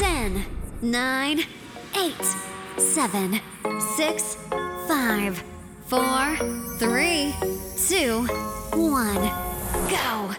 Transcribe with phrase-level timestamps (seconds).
[0.00, 0.46] 10,
[0.80, 1.40] 9,
[1.94, 2.14] 8,
[2.78, 3.40] 7,
[3.96, 4.36] 6,
[4.88, 5.44] 5,
[5.84, 6.36] 4,
[6.78, 7.34] 3,
[7.76, 8.26] 2,
[8.76, 9.14] 1.
[9.90, 10.34] Go!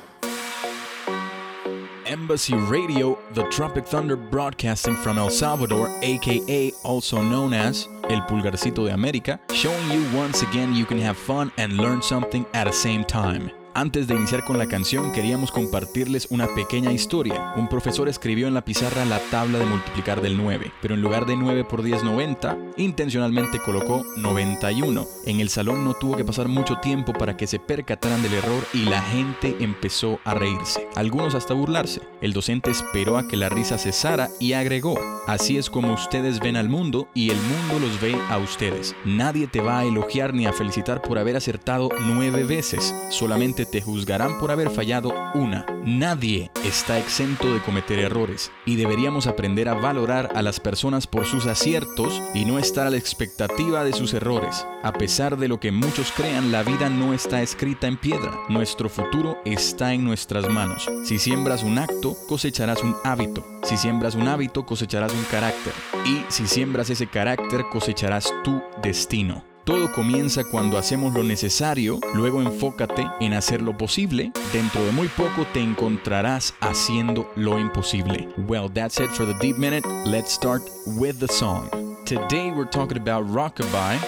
[2.08, 8.88] Embassy Radio, the Tropic Thunder broadcasting from El Salvador, aka also known as El Pulgarcito
[8.88, 12.74] de América, showing you once again you can have fun and learn something at the
[12.74, 13.52] same time.
[13.74, 17.54] Antes de iniciar con la canción, queríamos compartirles una pequeña historia.
[17.56, 21.26] Un profesor escribió en la pizarra la tabla de multiplicar del 9, pero en lugar
[21.26, 25.08] de 9 por 10, 90, intencionalmente colocó 91.
[25.26, 28.62] En el salón no tuvo que pasar mucho tiempo para que se percataran del error
[28.74, 32.02] y la gente empezó a reírse, algunos hasta burlarse.
[32.20, 36.58] El docente esperó a que la risa cesara y agregó, así es como ustedes ven
[36.58, 38.96] al mundo y el mundo los ve a ustedes.
[39.06, 43.82] Nadie te va a elogiar ni a felicitar por haber acertado 9 veces, solamente te
[43.82, 45.66] juzgarán por haber fallado una.
[45.84, 51.26] Nadie está exento de cometer errores y deberíamos aprender a valorar a las personas por
[51.26, 54.66] sus aciertos y no estar a la expectativa de sus errores.
[54.84, 58.32] A pesar de lo que muchos crean, la vida no está escrita en piedra.
[58.50, 60.90] Nuestro futuro está en nuestras manos.
[61.04, 63.46] Si siembras un acto, cosecharás un hábito.
[63.64, 65.74] Si siembras un hábito, cosecharás un carácter.
[66.06, 69.51] Y si siembras ese carácter, cosecharás tu destino.
[69.64, 75.08] Todo comienza cuando hacemos lo necesario, luego enfócate en hacer lo posible, dentro de muy
[75.10, 78.28] poco te encontrarás haciendo lo imposible.
[78.48, 79.88] Well, that's it for the deep minute.
[80.06, 80.64] Let's start
[80.98, 81.70] with the song.
[82.06, 84.00] Today we're talking about rockabye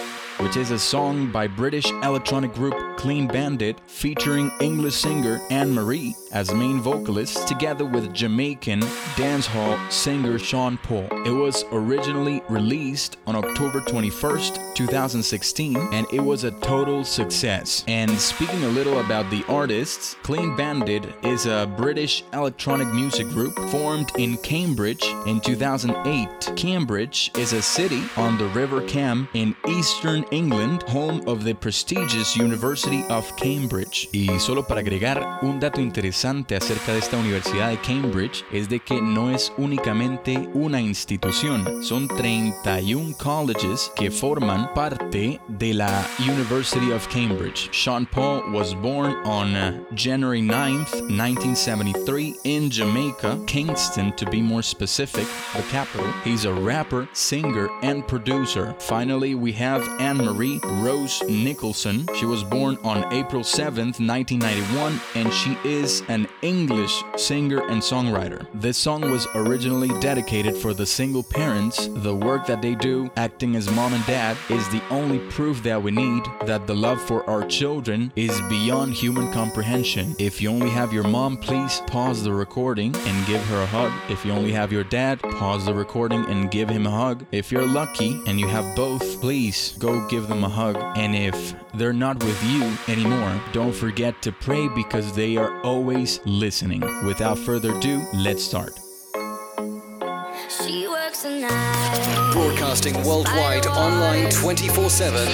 [0.44, 6.14] which is a song by British electronic group Clean Bandit featuring English singer Anne Marie
[6.32, 8.80] as main vocalist together with Jamaican
[9.16, 11.08] dancehall singer Sean Paul.
[11.24, 17.82] It was originally released on October 21st, 2016 and it was a total success.
[17.88, 23.54] And speaking a little about the artists, Clean Bandit is a British electronic music group
[23.70, 26.52] formed in Cambridge in 2008.
[26.54, 32.36] Cambridge is a city on the River Cam in eastern England, home of the prestigious
[32.36, 34.08] University of Cambridge.
[34.12, 38.80] Y solo para agregar un dato interesante acerca de esta Universidad de Cambridge es de
[38.80, 46.92] que no es únicamente una institución, son 31 colleges que forman parte de la University
[46.92, 47.68] of Cambridge.
[47.72, 55.26] Sean Paul was born on January 9th, 1973 in Jamaica, Kingston to be more specific,
[55.54, 56.06] the capital.
[56.24, 58.74] He's a rapper, singer, and producer.
[58.78, 59.82] Finally, we have
[60.14, 62.06] Anne Marie Rose Nicholson.
[62.14, 68.46] She was born on April 7th, 1991, and she is an English singer and songwriter.
[68.54, 71.88] This song was originally dedicated for the single parents.
[71.88, 75.82] The work that they do, acting as mom and dad, is the only proof that
[75.82, 80.14] we need that the love for our children is beyond human comprehension.
[80.20, 83.92] If you only have your mom, please pause the recording and give her a hug.
[84.08, 87.26] If you only have your dad, pause the recording and give him a hug.
[87.32, 90.76] If you're lucky and you have both, please go give them a hug.
[90.96, 96.20] And if they're not with you anymore, don't forget to pray because they are always
[96.24, 96.80] listening.
[97.06, 98.72] Without further ado, let's start.
[100.48, 102.30] She works the night.
[102.32, 105.28] Broadcasting worldwide, online 24 7.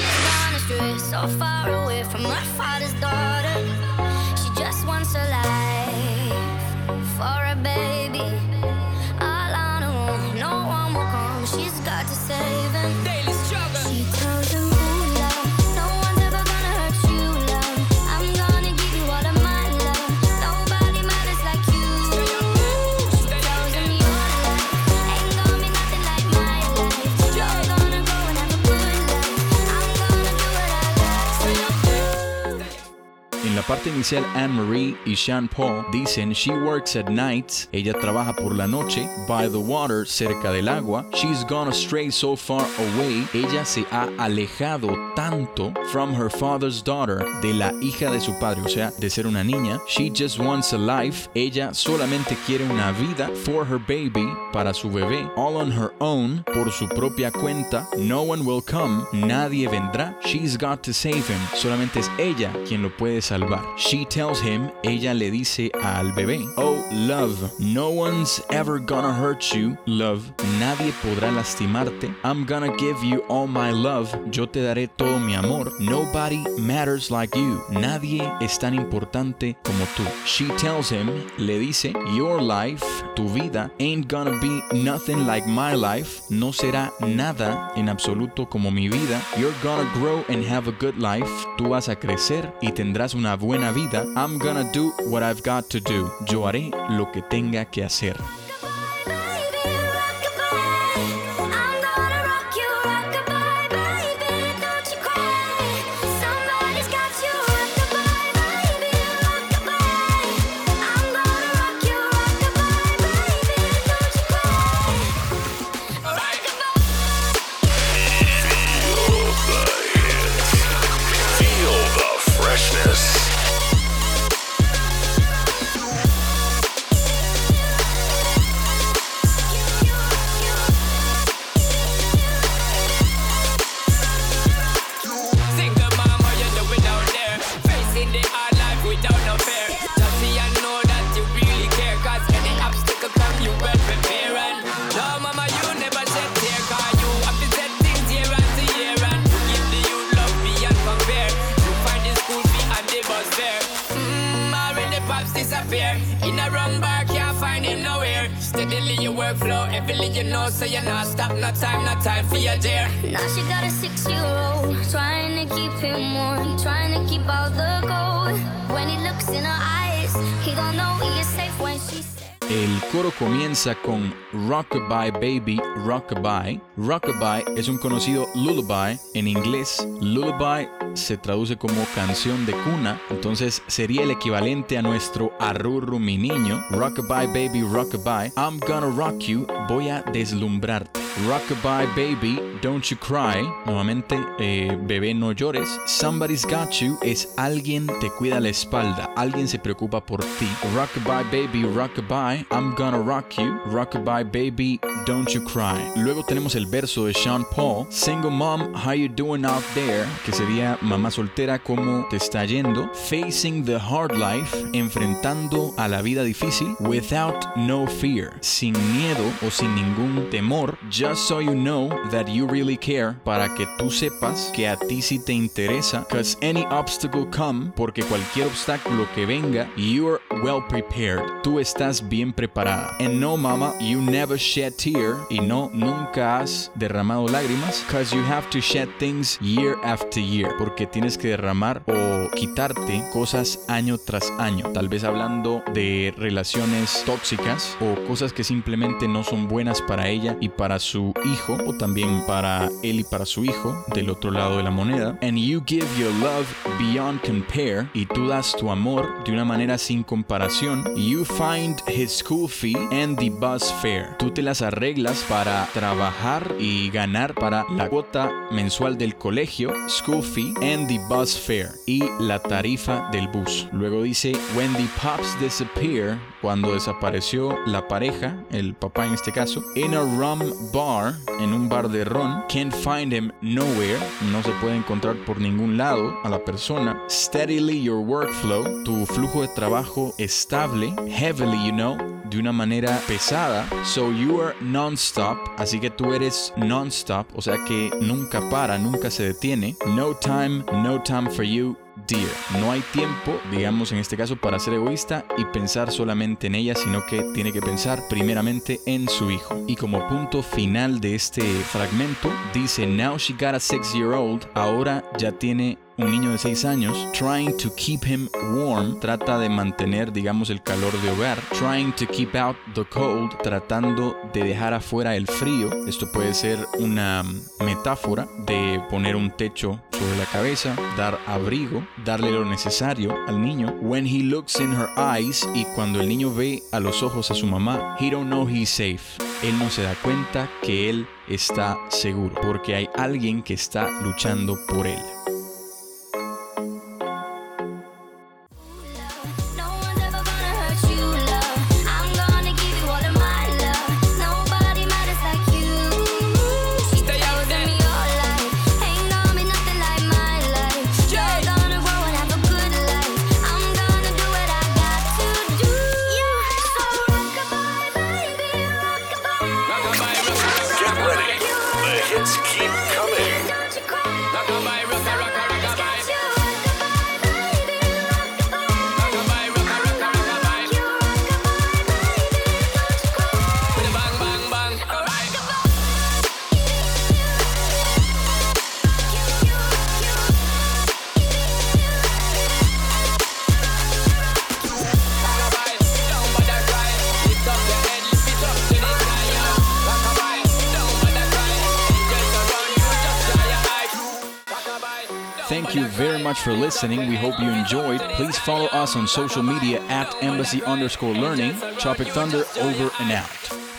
[34.00, 38.66] Inicial, Anne Marie y Sean Paul dicen she works at night, ella trabaja por la
[38.66, 43.84] noche, by the water, cerca del agua, she's gone astray so far away, ella se
[43.90, 48.90] ha alejado tanto from her father's daughter, de la hija de su padre, o sea,
[48.98, 53.66] de ser una niña, she just wants a life, ella solamente quiere una vida for
[53.66, 58.46] her baby, para su bebé, all on her own, por su propia cuenta, no one
[58.46, 63.20] will come, nadie vendrá, she's got to save him, solamente es ella quien lo puede
[63.20, 63.60] salvar.
[63.90, 69.52] She tells him, ella le dice al bebé, oh love, no one's ever gonna hurt
[69.52, 74.86] you, love, nadie podrá lastimarte, I'm gonna give you all my love, yo te daré
[74.86, 80.04] todo mi amor, nobody matters like you, nadie es tan importante como tú.
[80.24, 82.84] She tells him, le dice, your life,
[83.16, 88.70] tu vida, ain't gonna be nothing like my life, no será nada en absoluto como
[88.70, 91.28] mi vida, you're gonna grow and have a good life,
[91.58, 93.79] tú vas a crecer y tendrás una buena vida,
[94.16, 98.14] I'm gonna do what I've got to do, yo haré lo que tenga que hacer.
[155.10, 155.98] pops disappear.
[156.22, 158.30] In a wrong bar, can't find him nowhere.
[158.38, 161.32] Steadily your workflow, every you know, so you're not stop.
[161.34, 162.86] No time, no time for your dear.
[163.14, 167.26] Now she got a six year old, trying to keep him warm, trying to keep
[167.26, 168.38] all the gold.
[168.74, 170.12] When he looks in her eyes,
[170.44, 172.06] he don't know he is safe when she's.
[172.50, 174.12] El coro comienza con
[174.48, 176.60] Rockabye Baby Rockabye.
[176.76, 179.86] Rockabye es un conocido lullaby en inglés.
[180.00, 186.18] Lullaby se traduce como canción de cuna, entonces sería el equivalente a nuestro arrurru mi
[186.18, 186.62] niño.
[186.70, 188.32] Rockabye Baby, Rockabye.
[188.36, 190.99] I'm gonna rock you, voy a deslumbrarte.
[191.26, 193.42] Rockabye Baby, don't you cry.
[193.66, 195.68] Nuevamente, eh, bebé no llores.
[195.86, 200.48] Somebody's got you es alguien te cuida la espalda, alguien se preocupa por ti.
[200.74, 202.46] Rockabye Baby, Rockabye.
[202.50, 203.58] I'm gonna rock you.
[203.66, 205.78] Rockabye baby, don't you cry.
[205.96, 207.86] Luego tenemos el verso de Sean Paul.
[207.90, 210.06] Single mom, how you doing out there?
[210.24, 212.88] Que sería mamá soltera, ¿cómo te está yendo?
[212.94, 216.76] Facing the hard life, enfrentando a la vida difícil.
[216.80, 220.78] Without no fear, sin miedo o sin ningún temor.
[221.00, 225.00] Just so you know that you really care, para que tú sepas que a ti
[225.00, 226.06] sí te interesa.
[226.10, 231.22] Cause any obstacle come, porque cualquier obstáculo que venga, you're well prepared.
[231.42, 232.94] Tú estás bien preparada.
[233.00, 235.16] And no, mama, you never shed tear.
[235.30, 237.82] Y no, nunca has derramado lágrimas.
[237.90, 240.50] Cause you have to shed things year after year.
[240.58, 244.70] Porque tienes que derramar o quitarte cosas año tras año.
[244.74, 250.36] Tal vez hablando de relaciones tóxicas o cosas que simplemente no son buenas para ella
[250.42, 251.58] y para su hijo.
[251.66, 253.84] O también para él y para su hijo.
[253.94, 255.18] Del otro lado de la moneda.
[255.22, 256.46] And you give your love
[256.78, 257.88] beyond compare.
[257.94, 260.84] Y tú das tu amor de una manera sin comparación.
[260.96, 264.16] You find his school fee and the bus fare.
[264.18, 270.22] Tú te las arreglas para trabajar y ganar para la cuota mensual del colegio, school
[270.22, 273.68] fee and the bus fare y la tarifa del bus.
[273.72, 279.62] Luego dice when the pops disappear, cuando desapareció la pareja, el papá en este caso,
[279.74, 280.40] in a rum
[280.80, 283.98] bar, en un bar de ron, can't find him nowhere,
[284.32, 286.98] no se puede encontrar por ningún lado a la persona.
[287.08, 291.98] Steadily your workflow, tu flujo de trabajo estable, heavily you know,
[292.30, 293.68] de una manera pesada.
[293.84, 299.10] So you are non-stop, así que tú eres non-stop, o sea que nunca para, nunca
[299.10, 299.76] se detiene.
[299.86, 301.76] No time, no time for you.
[302.06, 302.30] Dear.
[302.60, 306.74] No hay tiempo, digamos en este caso, para ser egoísta y pensar solamente en ella,
[306.74, 309.64] sino que tiene que pensar primeramente en su hijo.
[309.66, 314.46] Y como punto final de este fragmento, dice, Now she got a six year old,
[314.54, 319.48] ahora ya tiene un niño de 6 años, trying to keep him warm, trata de
[319.48, 324.74] mantener, digamos, el calor de hogar, trying to keep out the cold, tratando de dejar
[324.74, 325.70] afuera el frío.
[325.86, 327.22] Esto puede ser una
[327.64, 333.74] metáfora de poner un techo sobre la cabeza, dar abrigo, darle lo necesario al niño.
[333.80, 337.34] When he looks in her eyes y cuando el niño ve a los ojos a
[337.34, 339.18] su mamá, he don't know he's safe.
[339.42, 344.58] Él no se da cuenta que él está seguro, porque hay alguien que está luchando
[344.68, 344.98] por él.
[370.12, 371.38] Get ready.
[371.38, 373.39] The hits keep coming.
[406.30, 407.08] Much for listening.
[407.08, 408.00] We hope you enjoyed.
[408.12, 411.56] Please follow us on social media at embassy underscore learning.
[411.76, 413.69] Tropic Thunder over and out.